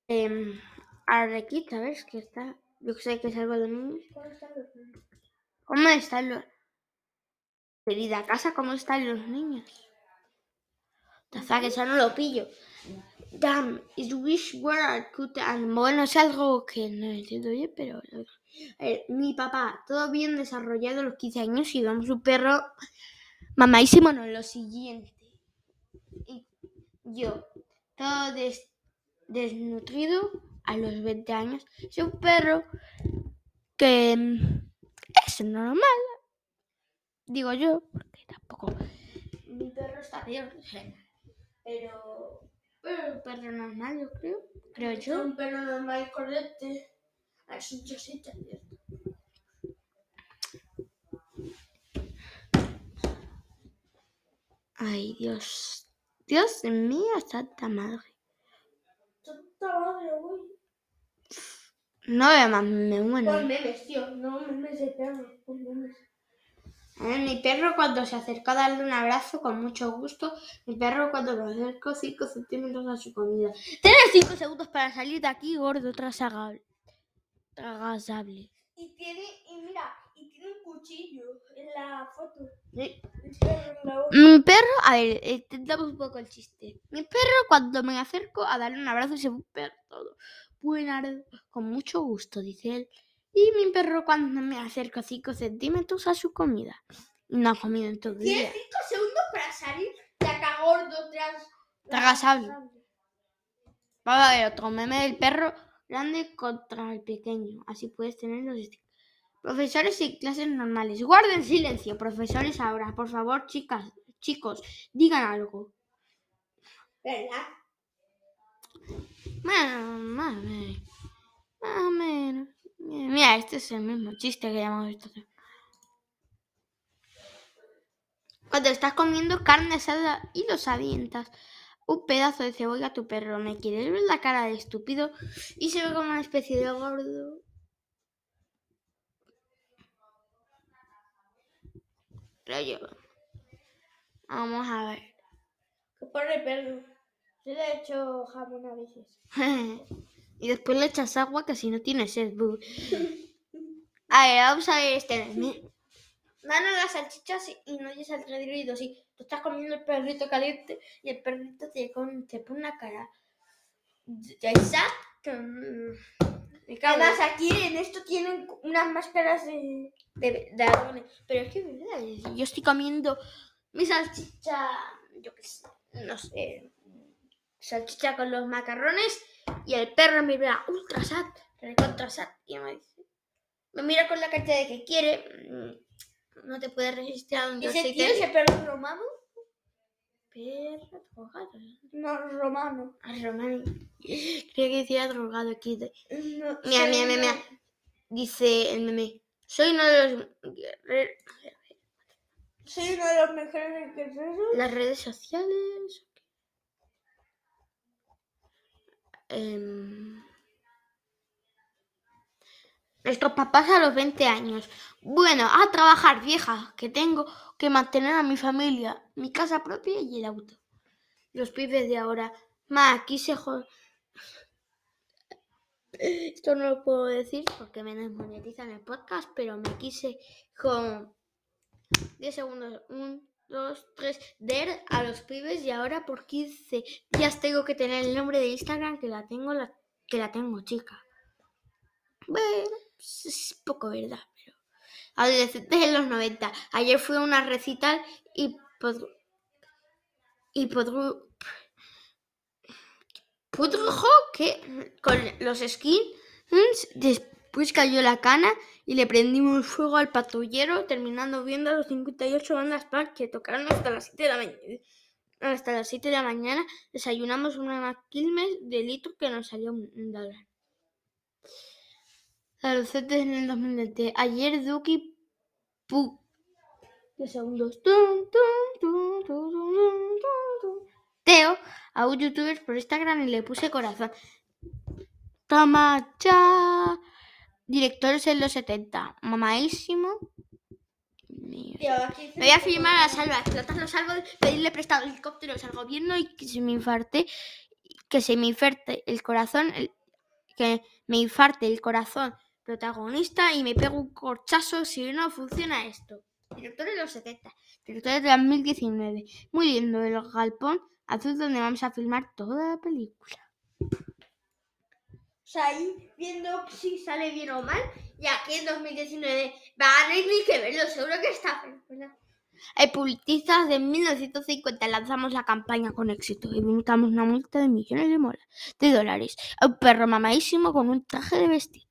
Em, 0.07 0.59
are 1.07 1.31
the 1.33 1.47
kids, 1.47 1.69
¿sabes? 1.69 2.05
Que 2.05 2.19
está. 2.19 2.55
Yo 2.79 2.93
sé 2.95 3.19
que 3.19 3.27
es 3.27 3.37
algo 3.37 3.53
de 3.57 3.67
niños. 3.69 4.03
¿Cómo 5.65 5.87
están 5.89 6.29
los. 6.29 6.43
Querida 7.85 8.25
casa, 8.25 8.53
¿cómo 8.53 8.73
están 8.73 9.07
los 9.07 9.27
niños? 9.27 9.69
Taza, 11.29 11.59
que 11.59 11.67
eso 11.67 11.85
no 11.85 11.95
lo 11.97 12.13
pillo. 12.15 12.47
Damn, 13.31 13.81
is 13.97 14.13
wish 14.13 14.53
were 14.61 14.79
a 14.79 15.07
good 15.17 15.37
and 15.39 15.73
Bueno, 15.73 16.03
es 16.03 16.15
algo 16.15 16.65
que 16.65 16.89
no 16.89 17.07
entiendo 17.07 17.49
bien, 17.49 17.73
pero. 17.75 18.01
Ver, 18.79 19.05
mi 19.09 19.33
papá, 19.33 19.83
todo 19.87 20.11
bien 20.11 20.37
desarrollado 20.37 20.99
a 21.01 21.03
los 21.03 21.15
15 21.15 21.39
años 21.39 21.73
y 21.75 21.83
vamos 21.83 22.09
un 22.09 22.21
perro 22.21 22.61
mamadísimo, 23.55 24.13
no, 24.13 24.25
lo 24.27 24.43
siguiente. 24.43 25.11
Y 26.27 26.45
yo, 27.03 27.47
todo 27.95 28.33
des- 28.33 28.69
desnutrido 29.27 30.31
a 30.63 30.77
los 30.77 31.01
20 31.03 31.33
años. 31.33 31.65
Soy 31.89 32.03
un 32.05 32.19
perro 32.19 32.63
que 33.77 34.15
mm, 34.15 34.71
es 35.27 35.41
normal. 35.41 35.99
Digo 37.25 37.53
yo, 37.53 37.81
porque 37.91 38.21
tampoco. 38.27 38.73
Mi 39.47 39.69
perro 39.71 40.01
está 40.01 40.23
bien, 40.23 40.49
pero. 41.63 42.49
Pero 42.81 43.13
un 43.13 43.23
perro 43.23 43.51
normal, 43.51 43.99
yo 44.01 44.11
creo. 44.19 44.37
Creo 44.73 44.91
Es 44.91 45.05
yo. 45.05 45.23
un 45.23 45.35
perro 45.37 45.61
normal 45.61 46.05
y 46.07 46.11
correcto. 46.11 46.65
Es 47.49 47.71
un 47.71 47.83
chosito. 47.85 48.31
Ay, 54.75 55.15
Dios. 55.17 55.87
Dios 56.27 56.63
mío, 56.63 57.13
santa 57.25 57.69
madre. 57.69 58.12
Tanta 59.63 59.79
madre, 59.79 60.09
güey. 60.19 60.41
No 62.07 62.27
veo 62.27 62.49
más, 62.49 62.63
me 62.63 63.01
muero. 63.01 63.31
Pon 63.31 63.47
memes, 63.47 63.87
tío. 63.87 64.07
No 64.11 64.41
memes 64.41 64.79
de 64.79 64.87
perro. 64.87 65.25
Pon 65.45 65.63
memes. 65.63 65.95
A 66.99 67.07
ver, 67.07 67.19
mi 67.21 67.37
perro 67.41 67.73
cuando 67.75 68.05
se 68.05 68.15
acercó 68.15 68.51
a 68.51 68.55
darle 68.55 68.83
un 68.83 68.91
abrazo 68.91 69.41
con 69.41 69.61
mucho 69.61 69.93
gusto, 69.93 70.33
mi 70.65 70.75
perro 70.75 71.09
cuando 71.11 71.35
me 71.35 71.51
acercó 71.51 71.95
5 71.95 72.27
centímetros 72.27 72.87
a 72.87 72.97
su 72.97 73.13
comida. 73.13 73.51
Tienes 73.81 74.11
5 74.11 74.35
segundos 74.35 74.67
para 74.67 74.93
salir 74.93 75.21
de 75.21 75.27
aquí, 75.27 75.55
gordo, 75.55 75.91
trasagable. 75.91 76.61
Tragasable. 77.55 78.51
Y 78.75 78.89
tiene, 78.95 79.23
y 79.49 79.61
mira, 79.63 79.95
cuchillo 80.83 81.23
en 81.55 81.67
la 81.73 82.09
foto. 82.15 82.49
Sí. 82.73 83.01
El 83.23 83.37
perro 83.37 83.79
en 83.81 83.87
la 83.87 83.95
boca. 83.95 84.09
Mi 84.11 84.39
perro, 84.41 84.75
a 84.83 84.91
ver, 84.93 85.27
intentamos 85.27 85.87
un 85.87 85.97
poco 85.97 86.19
el 86.19 86.27
chiste. 86.27 86.81
Mi 86.89 87.03
perro 87.03 87.47
cuando 87.47 87.83
me 87.83 87.99
acerco 87.99 88.43
a 88.43 88.57
darle 88.57 88.79
un 88.79 88.87
abrazo 88.87 89.17
se 89.17 89.29
perro 89.53 89.75
todo. 89.87 90.17
Buenardo, 90.61 91.23
con 91.49 91.65
mucho 91.65 92.01
gusto, 92.01 92.41
dice 92.41 92.75
él. 92.75 92.89
Y 93.33 93.51
mi 93.55 93.71
perro 93.71 94.05
cuando 94.05 94.41
me 94.41 94.59
acerco 94.59 95.01
5 95.01 95.33
centímetros 95.33 96.07
a 96.07 96.13
su 96.13 96.33
comida. 96.33 96.75
No 97.29 97.49
ha 97.49 97.55
comido 97.55 97.89
en 97.89 97.99
todo 97.99 98.13
el 98.13 98.19
Tiene 98.19 98.41
día. 98.41 98.51
5 98.51 98.65
segundos 98.89 99.23
para 99.31 99.51
salir 99.51 99.91
acá 100.19 100.63
gordo 100.63 101.09
tras. 101.11 101.47
Tragasable. 101.89 102.47
Vamos 104.05 104.27
a 104.27 104.37
ver 104.37 104.51
otro 104.51 104.69
meme 104.69 105.03
del 105.03 105.17
perro 105.17 105.53
grande 105.87 106.35
contra 106.35 106.93
el 106.93 107.01
pequeño. 107.01 107.63
Así 107.67 107.87
puedes 107.87 108.17
tener 108.17 108.43
los. 108.43 108.69
Profesores 109.43 109.99
y 109.99 110.17
clases 110.19 110.47
normales. 110.47 111.03
Guarden 111.03 111.43
silencio, 111.43 111.97
profesores 111.97 112.61
ahora. 112.61 112.95
Por 112.95 113.09
favor, 113.09 113.45
chicas, 113.45 113.91
chicos, 114.21 114.61
digan 114.93 115.21
algo. 115.23 115.73
¿Verdad? 117.03 117.49
Más 119.43 119.83
o 119.83 119.97
menos. 119.97 120.77
Más 121.61 121.83
o 121.83 121.91
menos. 121.91 122.47
Mira, 122.79 123.35
este 123.35 123.57
es 123.57 123.69
el 123.73 123.81
mismo 123.81 124.13
chiste 124.17 124.49
que 124.49 124.69
visto. 124.87 125.09
hacer. 125.09 125.27
Cuando 128.49 128.69
estás 128.69 128.93
comiendo 128.93 129.43
carne 129.43 129.75
asada 129.75 130.21
y 130.33 130.45
los 130.49 130.69
avientas 130.69 131.29
un 131.85 132.05
pedazo 132.05 132.43
de 132.43 132.53
cebolla 132.53 132.87
a 132.87 132.93
tu 132.93 133.07
perro, 133.07 133.39
¿me 133.39 133.59
quieres 133.59 133.91
ver 133.91 134.03
la 134.07 134.21
cara 134.21 134.45
de 134.45 134.53
estúpido? 134.53 135.11
Y 135.57 135.71
se 135.71 135.85
ve 135.85 135.93
como 135.93 136.09
una 136.09 136.21
especie 136.21 136.57
de 136.57 136.71
gordo. 136.71 137.43
Pero 142.45 142.61
yo. 142.61 142.77
Vamos 144.27 144.67
a 144.67 144.89
ver. 144.91 144.99
Que 145.99 146.05
pobre 146.07 146.39
perro. 146.39 146.81
Yo 147.45 147.53
le 147.53 147.61
he 147.61 147.77
hecho 147.77 148.25
jamón 148.25 148.65
a 148.65 148.75
veces. 148.75 149.19
y 150.39 150.47
después 150.47 150.77
le 150.77 150.85
echas 150.87 151.17
agua 151.17 151.45
que 151.45 151.55
si 151.55 151.69
no 151.69 151.81
tiene 151.81 152.07
sed. 152.07 152.33
A 154.09 154.27
ver, 154.27 154.37
vamos 154.41 154.69
a 154.69 154.75
ver 154.77 154.93
este. 154.97 155.25
Mano 156.45 156.71
las 156.71 156.91
salchichas 156.91 157.49
y 157.65 157.77
no 157.77 157.89
oyes 157.89 158.09
el 158.09 158.23
redrido. 158.25 158.75
Sí, 158.75 159.01
tú 159.15 159.23
estás 159.23 159.41
comiendo 159.41 159.75
el 159.75 159.85
perrito 159.85 160.29
caliente 160.29 160.79
y 161.01 161.09
el 161.11 161.21
perrito 161.21 161.71
te, 161.71 161.91
con- 161.91 162.27
te 162.27 162.39
pone 162.39 162.59
una 162.59 162.77
cara. 162.77 163.09
Exacto. 164.41 165.31
Además, 166.81 167.19
aquí 167.19 167.49
en 167.49 167.77
esto 167.77 168.03
tienen 168.03 168.47
unas 168.63 168.91
máscaras 168.91 169.45
de, 169.45 169.93
de, 170.15 170.49
de 170.53 170.65
ladrones. 170.65 171.03
Pero 171.27 171.45
es 171.45 171.53
que, 171.53 171.63
¿verdad? 171.63 172.33
Yo 172.35 172.43
estoy 172.43 172.63
comiendo 172.63 173.17
mi 173.73 173.85
salchicha, 173.85 174.69
yo 175.21 175.33
qué 175.33 175.43
sé, 175.43 175.67
no 176.05 176.17
sé, 176.17 176.71
salchicha 177.59 178.15
con 178.15 178.31
los 178.31 178.45
macarrones 178.45 179.23
y 179.65 179.73
el 179.73 179.93
perro 179.93 180.21
me 180.23 180.37
mira 180.37 180.63
ultra 180.67 181.03
sad, 181.03 181.25
recontra 181.59 182.09
sad, 182.09 182.29
y 182.45 182.59
me 182.59 182.75
dice, 182.75 183.01
me 183.73 183.83
mira 183.83 184.07
con 184.07 184.19
la 184.19 184.29
cara 184.29 184.43
de 184.43 184.67
que 184.67 184.83
quiere, 184.85 185.49
mm, 185.49 186.47
no 186.47 186.59
te 186.59 186.69
puedes 186.69 186.95
resistir 186.95 187.37
a 187.37 187.49
un 187.49 187.63
¿Y 187.63 187.67
ese 187.67 187.93
tío, 187.93 188.05
ese 188.05 188.27
perro 188.27 188.65
romano? 188.65 189.01
Perro 190.33 191.03
drogado. 191.15 191.51
No, 191.91 192.17
romano. 192.29 192.97
Ah, 193.03 193.13
Romani. 193.23 193.63
Creo 194.01 194.69
que 194.69 194.77
decía 194.77 195.07
drogado 195.07 195.51
aquí. 195.51 195.75
de- 195.77 195.91
No, 196.09 196.59
Mira, 196.65 196.85
mira, 196.87 197.05
mira, 197.05 197.21
mira. 197.21 197.35
Dice 198.09 198.73
el 198.73 198.81
meme. 198.81 199.21
Soy 199.45 199.69
uno 199.71 199.83
de 199.85 200.09
los. 200.09 200.27
Soy 202.65 202.93
uno 202.93 203.05
de 203.07 203.15
los 203.25 203.35
mejores 203.35 203.95
guerreros. 203.95 204.55
Las 204.55 204.71
redes 204.71 204.99
sociales. 204.99 206.05
Em, 209.29 210.02
Nuestros 213.03 213.33
papás 213.33 213.69
a 213.69 213.79
los 213.79 213.93
20 213.95 214.25
años. 214.25 214.69
Bueno, 215.01 215.45
a 215.45 215.69
trabajar, 215.71 216.23
vieja, 216.23 216.73
que 216.77 216.87
tengo 216.89 217.25
que 217.57 217.69
mantener 217.69 218.13
a 218.13 218.23
mi 218.23 218.37
familia, 218.37 219.03
mi 219.15 219.31
casa 219.31 219.63
propia 219.63 219.99
y 219.99 220.19
el 220.19 220.25
auto. 220.25 220.53
Los 221.33 221.51
pibes 221.51 221.89
de 221.89 221.97
ahora. 221.97 222.31
Ma, 222.67 222.93
aquí 222.93 223.19
se 223.19 223.35
Esto 225.91 226.55
no 226.55 226.69
lo 226.69 226.83
puedo 226.83 227.05
decir 227.05 227.43
porque 227.57 227.83
me 227.83 227.95
desmonetizan 227.95 228.71
el 228.71 228.79
podcast, 228.79 229.29
pero 229.35 229.57
me 229.57 229.77
quise 229.77 230.17
con 230.57 231.13
10 232.19 232.35
segundos. 232.35 232.81
1, 232.87 233.21
2, 233.49 233.85
3. 233.97 234.19
Der 234.39 234.83
a 234.89 235.03
los 235.03 235.21
pibes 235.21 235.63
y 235.63 235.71
ahora 235.71 236.05
por 236.05 236.25
15 236.25 236.83
días 237.11 237.41
tengo 237.41 237.65
que 237.65 237.75
tener 237.75 238.05
el 238.05 238.15
nombre 238.15 238.39
de 238.39 238.47
Instagram 238.47 238.97
que 238.99 239.07
la 239.07 239.27
tengo, 239.27 239.53
la, 239.53 239.73
que 240.07 240.17
la 240.17 240.31
tengo, 240.31 240.61
chica. 240.61 241.03
Bueno, 242.27 242.69
es 242.99 243.61
poco 243.65 243.89
verdad, 243.89 244.19
pero 244.35 244.57
Adolescentes 245.15 245.83
en 245.83 245.93
los 245.93 246.07
90. 246.07 246.51
Ayer 246.71 246.99
fui 246.99 247.15
a 247.17 247.21
una 247.21 247.43
recital 247.45 248.01
y 248.35 248.55
pod- 248.79 249.07
y 250.53 250.67
podru- 250.67 251.29
Pudrujo 253.51 254.07
que 254.33 254.95
con 255.01 255.17
los 255.39 255.59
skins 255.59 256.87
después 256.95 257.71
cayó 257.71 258.01
la 258.01 258.19
cana 258.19 258.51
y 258.85 258.95
le 258.95 259.05
prendimos 259.05 259.67
fuego 259.67 259.97
al 259.97 260.09
patrullero 260.11 260.85
terminando 260.85 261.43
viendo 261.43 261.69
a 261.69 261.73
los 261.73 261.87
58 261.87 262.55
bandas 262.55 262.85
punk 262.85 263.13
que 263.13 263.27
tocaron 263.27 263.71
hasta 263.71 263.91
las 263.91 264.05
7 264.05 264.23
de 264.23 264.29
la 264.29 264.37
mañana. 264.37 264.57
Hasta 265.39 265.71
las 265.73 265.87
7 265.89 266.07
de 266.09 266.15
la 266.15 266.23
mañana 266.23 266.65
desayunamos 266.91 267.57
una 267.57 268.03
quilmes 268.09 268.47
de 268.61 268.81
litro 268.81 269.13
que 269.19 269.29
nos 269.29 269.47
salió 269.49 269.71
un 269.71 270.11
dólar. 272.63 272.75
Adolescentes 272.75 273.21
en 273.21 273.33
el 273.33 273.47
2020. 273.47 274.13
Ayer 274.15 274.63
Duki 274.63 275.15
Pu. 275.87 276.19
De 277.17 277.27
segundos. 277.27 277.79
Teo 281.23 281.57
a 281.93 282.07
un 282.07 282.19
youtuber 282.19 282.65
por 282.65 282.75
Instagram 282.75 283.21
y 283.27 283.31
le 283.31 283.43
puse 283.43 283.69
corazón. 283.69 284.11
Toma 285.47 286.15
ya. 286.19 286.97
Directores 287.67 288.27
en 288.27 288.39
los 288.39 288.51
70. 288.51 289.17
Mamadísimo. 289.21 290.09
Mío. 291.29 291.75
Tío, 291.79 291.93
aquí 292.07 292.31
Me 292.35 292.45
voy 292.45 292.49
a 292.51 292.59
filmar 292.59 292.95
a 292.95 293.01
la 293.03 293.09
salva, 293.09 293.39
explotarlo, 293.39 293.87
salgo, 293.87 294.13
pedirle 294.39 294.71
prestado 294.71 295.05
helicópteros 295.05 295.63
al 295.63 295.71
gobierno 295.71 296.17
y 296.17 296.33
que 296.35 296.47
se 296.47 296.61
me 296.61 296.71
infarte, 296.71 297.25
que 298.09 298.21
se 298.21 298.35
me 298.37 298.47
inferte 298.47 299.03
el 299.11 299.21
corazón, 299.21 299.71
el- 299.75 299.91
que 300.55 300.81
me 301.07 301.17
infarte 301.17 301.67
el 301.67 301.81
corazón 301.81 302.33
protagonista 302.63 303.53
y 303.53 303.63
me 303.63 303.75
pego 303.75 303.99
un 303.99 304.13
corchazo 304.13 304.85
si 304.85 305.11
no 305.11 305.29
funciona 305.29 305.85
esto. 305.85 306.15
Director 306.55 306.85
de 306.85 306.95
los 306.97 307.11
70, 307.11 307.51
director 307.85 308.21
de 308.21 308.29
2019. 308.29 309.25
Muy 309.51 309.73
lindo 309.73 310.01
el 310.03 310.21
galpón 310.31 310.79
azul 311.07 311.37
donde 311.37 311.59
vamos 311.59 311.81
a 311.83 311.91
filmar 311.91 312.29
toda 312.35 312.69
la 312.75 312.77
película. 312.81 313.37
O 313.79 315.45
sea, 315.53 315.67
ahí 315.67 316.09
viendo 316.17 316.49
si 316.69 316.97
sale 316.97 317.31
bien 317.31 317.51
o 317.51 317.61
mal. 317.61 317.79
Y 318.19 318.25
aquí 318.27 318.53
en 318.59 318.65
2019 318.65 319.53
va 319.81 319.85
a 319.85 320.05
haber 320.05 320.25
ni 320.25 320.43
que 320.45 320.59
verlo, 320.59 320.89
seguro 320.89 321.13
que 321.21 321.29
está. 321.29 321.61
Hay 322.75 322.87
publicistas 322.91 323.67
de 323.67 323.79
1950 323.79 324.87
lanzamos 324.87 325.33
la 325.33 325.43
campaña 325.43 325.91
con 325.91 326.09
éxito 326.09 326.47
y 326.49 326.53
limitamos 326.61 327.09
una 327.09 327.25
multa 327.25 327.59
de 327.59 327.67
millones 327.67 328.09
de, 328.09 328.17
mola- 328.19 328.39
de 328.79 328.91
dólares 328.93 329.35
a 329.59 329.65
un 329.65 329.77
perro 329.79 330.07
mamadísimo 330.07 330.71
con 330.71 330.89
un 330.89 331.03
traje 331.05 331.37
de 331.39 331.47
vestir. 331.47 331.83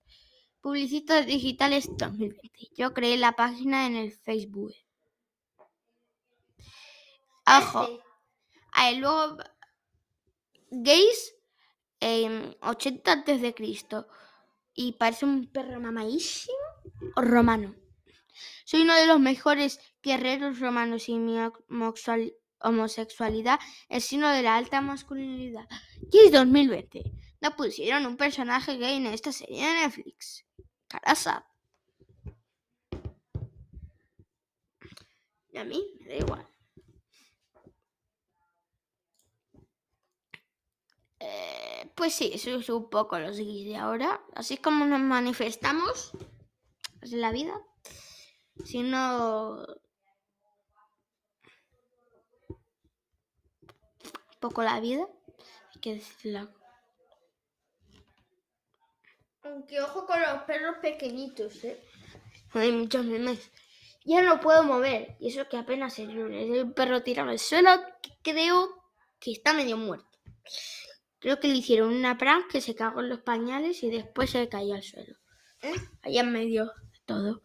Publicistas 0.62 1.26
digitales 1.26 1.88
2020. 1.98 2.68
Yo 2.74 2.94
creé 2.94 3.18
la 3.18 3.32
página 3.32 3.86
en 3.86 3.96
el 3.96 4.12
Facebook. 4.12 4.72
Ajo. 7.44 7.82
Este, 7.82 8.12
Ah, 8.72 8.90
y 8.90 8.96
luego 8.98 9.36
gays 10.70 11.34
en 12.00 12.56
80 12.62 13.12
antes 13.12 13.42
de 13.42 13.54
Cristo 13.54 14.08
y 14.74 14.92
parece 14.92 15.26
un 15.26 15.46
perro 15.52 15.78
mamadísimo 15.78 16.56
romano. 17.14 17.74
Soy 18.64 18.82
uno 18.82 18.94
de 18.94 19.06
los 19.06 19.20
mejores 19.20 19.78
guerreros 20.02 20.58
romanos 20.58 21.08
y 21.10 21.18
mi 21.18 21.36
homosexualidad 22.60 23.60
es 23.90 24.06
signo 24.06 24.30
de 24.30 24.42
la 24.42 24.56
alta 24.56 24.80
masculinidad. 24.80 25.68
Y 26.10 26.18
es 26.18 26.32
2020. 26.32 27.12
No 27.42 27.54
pusieron 27.54 28.06
un 28.06 28.16
personaje 28.16 28.78
gay 28.78 28.96
en 28.96 29.06
esta 29.06 29.32
serie 29.32 29.66
de 29.66 29.74
Netflix. 29.74 30.46
Carasa. 30.92 31.46
Y 35.50 35.56
a 35.56 35.64
mí 35.64 35.82
me 36.00 36.08
da 36.08 36.16
igual. 36.16 36.46
Eh, 41.18 41.90
pues 41.94 42.14
sí, 42.14 42.30
eso 42.34 42.50
es 42.50 42.68
un 42.68 42.90
poco 42.90 43.18
los 43.18 43.38
gays 43.38 43.66
de 43.68 43.76
ahora. 43.76 44.20
Así 44.34 44.58
como 44.58 44.84
nos 44.84 45.00
manifestamos 45.00 46.12
en 47.00 47.20
la 47.22 47.32
vida. 47.32 47.58
Si 48.64 48.82
no. 48.82 49.64
Poco 54.40 54.62
la 54.62 54.78
vida. 54.80 55.08
Hay 55.74 55.80
que 55.80 55.94
decirlo. 55.94 56.61
Aunque 59.44 59.80
ojo 59.80 60.06
con 60.06 60.20
los 60.20 60.42
perros 60.44 60.76
pequeñitos, 60.80 61.64
¿eh? 61.64 61.80
Hay 62.54 62.72
muchos 62.72 63.04
memes. 63.04 63.50
Ya 64.04 64.22
no 64.22 64.40
puedo 64.40 64.62
mover. 64.64 65.16
Y 65.20 65.28
eso 65.28 65.48
que 65.48 65.56
apenas 65.56 65.98
es 65.98 66.08
lunes. 66.08 66.48
Un 66.50 66.72
perro 66.74 67.02
tirado 67.02 67.30
al 67.30 67.38
suelo 67.38 67.70
creo 68.22 68.68
que 69.18 69.32
está 69.32 69.52
medio 69.52 69.76
muerto. 69.76 70.18
Creo 71.18 71.38
que 71.38 71.48
le 71.48 71.54
hicieron 71.54 71.94
una 71.94 72.18
prank 72.18 72.50
que 72.50 72.60
se 72.60 72.74
cagó 72.74 73.00
en 73.00 73.08
los 73.08 73.20
pañales 73.20 73.82
y 73.82 73.90
después 73.90 74.30
se 74.30 74.48
cayó 74.48 74.74
al 74.74 74.82
suelo. 74.82 75.16
¿Eh? 75.62 75.74
Allá 76.02 76.22
en 76.22 76.32
medio 76.32 76.66
de 76.66 77.00
todo. 77.04 77.42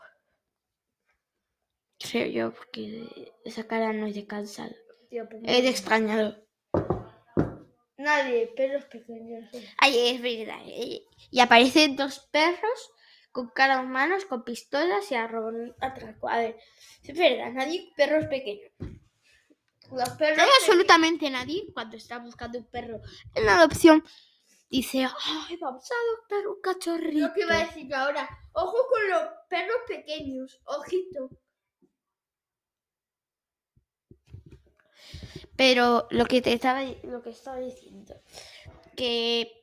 Creo 2.00 2.28
yo, 2.28 2.54
porque 2.54 3.32
esa 3.46 3.68
cara 3.68 3.94
no 3.94 4.08
es 4.08 4.16
de 4.16 4.26
cansado. 4.26 4.76
Pues 5.10 5.44
Es 5.44 5.64
de 5.64 5.70
extrañado. 5.70 6.47
Nadie, 7.98 8.48
perros 8.56 8.86
pequeños. 8.86 9.50
Ay, 9.78 10.10
es 10.10 10.22
verdad. 10.22 10.62
eh. 10.66 11.04
Y 11.32 11.40
aparecen 11.40 11.96
dos 11.96 12.20
perros 12.32 12.92
con 13.32 13.50
cara 13.50 13.80
humanos, 13.82 14.26
con 14.26 14.44
pistolas 14.44 15.12
y 15.12 15.16
a 15.16 15.28
robar 15.28 15.76
atraco. 15.82 16.30
A 16.30 16.38
ver, 16.38 16.58
es 17.04 17.18
verdad, 17.18 17.52
nadie 17.52 17.92
perros 17.96 18.26
pequeños. 18.28 18.72
Los 19.92 20.10
perros 20.12 20.38
No 20.38 20.44
hay 20.44 20.50
absolutamente 20.60 21.30
nadie 21.30 21.66
cuando 21.74 21.98
está 21.98 22.20
buscando 22.20 22.60
un 22.60 22.66
perro 22.66 23.00
en 23.34 23.46
la 23.46 23.56
adopción. 23.58 24.04
Dice, 24.70 25.06
ay, 25.06 25.58
vamos 25.58 25.90
a 25.90 25.96
adoptar 25.96 26.48
un 26.48 26.62
cachorrito. 26.62 27.28
Lo 27.28 27.34
que 27.34 27.42
iba 27.42 27.56
a 27.56 27.66
decir 27.66 27.96
ahora. 27.96 28.28
Ojo 28.52 28.78
con 28.90 29.10
los 29.10 29.22
perros 29.50 29.78
pequeños. 29.88 30.60
Ojito. 30.66 31.30
Pero 35.58 36.08
lo 36.12 36.26
que 36.26 36.42
te 36.42 36.54
estaba, 36.54 36.84
lo 37.04 37.22
que 37.22 37.32
estaba 37.32 37.60
diciendo, 37.60 38.16
que 38.96 39.60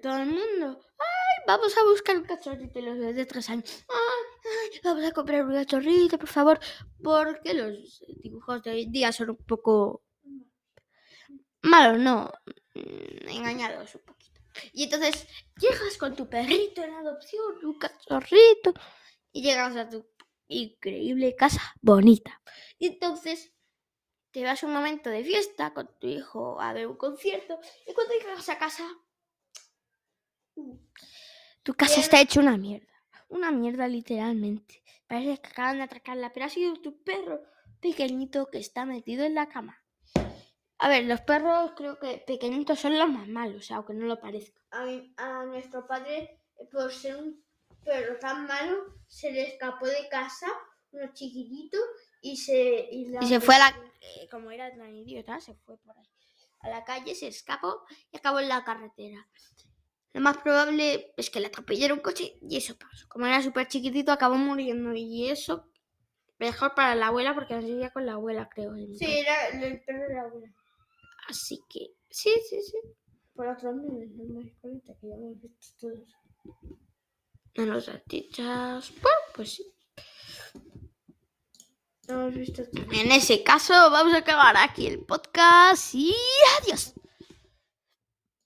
todo 0.00 0.16
el 0.18 0.26
mundo, 0.26 0.80
ay, 0.98 1.44
vamos 1.46 1.76
a 1.76 1.84
buscar 1.84 2.16
un 2.16 2.24
cachorrito 2.24 2.78
y 2.78 2.82
los 2.82 2.98
bebés 2.98 3.16
de 3.16 3.26
tres 3.26 3.50
años, 3.50 3.84
ay, 3.88 4.40
ay, 4.72 4.80
vamos 4.84 5.04
a 5.04 5.12
comprar 5.12 5.44
un 5.44 5.54
cachorrito, 5.54 6.18
por 6.18 6.28
favor, 6.28 6.60
porque 7.02 7.52
los 7.54 8.00
dibujos 8.22 8.62
de 8.62 8.70
hoy 8.70 8.82
en 8.82 8.92
día 8.92 9.12
son 9.12 9.30
un 9.30 9.36
poco 9.38 10.04
malos, 11.62 11.98
no, 11.98 12.32
mm, 12.74 13.28
engañados 13.28 13.94
un 13.96 14.02
poquito. 14.02 14.40
Y 14.72 14.84
entonces 14.84 15.26
llegas 15.58 15.96
con 15.98 16.14
tu 16.14 16.28
perrito 16.28 16.82
en 16.82 16.94
adopción, 16.94 17.64
un 17.64 17.78
cachorrito, 17.78 18.72
y 19.32 19.42
llegas 19.42 19.76
a 19.76 19.88
tu 19.88 20.06
increíble 20.48 21.34
casa 21.34 21.74
bonita. 21.80 22.40
Y 22.78 22.86
entonces 22.86 23.52
te 24.32 24.44
vas 24.44 24.62
a 24.62 24.66
un 24.66 24.72
momento 24.72 25.10
de 25.10 25.24
fiesta 25.24 25.72
con 25.74 25.88
tu 25.98 26.06
hijo 26.06 26.60
a 26.60 26.72
ver 26.72 26.86
un 26.86 26.96
concierto 26.96 27.58
y 27.86 27.92
cuando 27.94 28.14
llegas 28.14 28.48
a 28.48 28.58
casa 28.58 28.84
tu 31.62 31.74
casa 31.74 31.94
Bien. 31.94 32.04
está 32.04 32.20
hecha 32.20 32.40
una 32.40 32.56
mierda. 32.56 32.86
una 33.28 33.50
mierda 33.50 33.86
literalmente. 33.88 34.82
Parece 35.06 35.40
que 35.40 35.48
acaban 35.48 35.78
de 35.78 35.82
atracarla 35.84 36.32
pero 36.32 36.46
ha 36.46 36.48
sido 36.48 36.74
tu 36.80 37.02
perro 37.02 37.42
pequeñito 37.80 38.46
que 38.50 38.58
está 38.58 38.84
metido 38.84 39.24
en 39.24 39.34
la 39.34 39.48
cama. 39.48 39.82
A 40.78 40.88
ver 40.88 41.04
los 41.04 41.20
perros 41.22 41.72
creo 41.76 41.98
que 41.98 42.22
pequeñitos 42.26 42.78
son 42.80 42.98
los 42.98 43.08
más 43.08 43.28
malos 43.28 43.70
aunque 43.70 43.94
no 43.94 44.06
lo 44.06 44.20
parezca. 44.20 44.60
A, 44.70 44.84
mi- 44.84 45.12
a 45.16 45.44
nuestro 45.44 45.86
padre, 45.86 46.40
por 46.72 46.92
ser 46.92 47.16
un 47.16 47.44
perro 47.84 48.18
tan 48.18 48.46
malo, 48.46 48.84
se 49.08 49.30
le 49.32 49.42
escapó 49.48 49.86
de 49.86 50.08
casa, 50.10 50.46
uno 50.92 51.12
chiquitito, 51.12 51.78
y 52.22 52.36
se... 52.36 52.88
Y, 52.90 53.06
la 53.06 53.22
y 53.22 53.28
se 53.28 53.40
fue 53.40 53.56
a 53.56 53.58
la 53.58 53.68
eh, 54.00 54.28
como 54.30 54.50
era 54.50 54.70
tan 54.74 54.94
idiota 54.94 55.40
se 55.40 55.54
fue 55.54 55.76
por 55.78 55.96
ahí 55.96 56.06
a 56.60 56.70
la 56.70 56.84
calle 56.84 57.14
se 57.14 57.28
escapó 57.28 57.84
y 58.10 58.16
acabó 58.16 58.40
en 58.40 58.48
la 58.48 58.64
carretera 58.64 59.26
lo 60.12 60.20
más 60.20 60.38
probable 60.38 61.12
es 61.16 61.30
que 61.30 61.40
le 61.40 61.46
atropellara 61.46 61.94
un 61.94 62.00
coche 62.00 62.36
y 62.42 62.56
eso 62.56 62.76
pasó. 62.76 63.06
Como 63.08 63.26
era 63.26 63.40
súper 63.42 63.68
chiquitito, 63.68 64.10
acabó 64.10 64.34
muriendo. 64.34 64.92
Y 64.92 65.28
eso, 65.28 65.70
mejor 66.38 66.74
para 66.74 66.96
la 66.96 67.08
abuela, 67.08 67.34
porque 67.34 67.54
así 67.54 67.68
vivía 67.68 67.90
con 67.90 68.06
la 68.06 68.14
abuela, 68.14 68.48
creo. 68.48 68.74
Sí, 68.74 68.82
entonces. 68.82 69.08
era 69.08 69.48
el 69.48 69.80
perro 69.82 70.08
de 70.08 70.14
la 70.14 70.22
abuela. 70.22 70.54
Así 71.28 71.60
que, 71.68 71.94
sí, 72.10 72.30
sí, 72.48 72.60
sí. 72.60 72.78
Por 73.34 73.46
memes, 73.62 74.10
no 74.10 74.24
me 74.24 74.52
cuenta 74.54 74.92
que 75.00 75.08
ya 75.08 75.14
hemos 75.14 75.40
visto 75.40 75.74
todos. 75.80 76.08
En 77.54 77.70
los 77.70 77.84
salchichas. 77.84 78.92
Bueno, 79.00 79.18
pues 79.34 79.54
sí. 79.54 79.74
En 82.92 83.12
ese 83.12 83.42
caso, 83.42 83.72
vamos 83.90 84.14
a 84.14 84.18
acabar 84.18 84.56
aquí 84.56 84.86
el 84.86 85.00
podcast 85.00 85.94
y 85.94 86.14
adiós. 86.62 86.94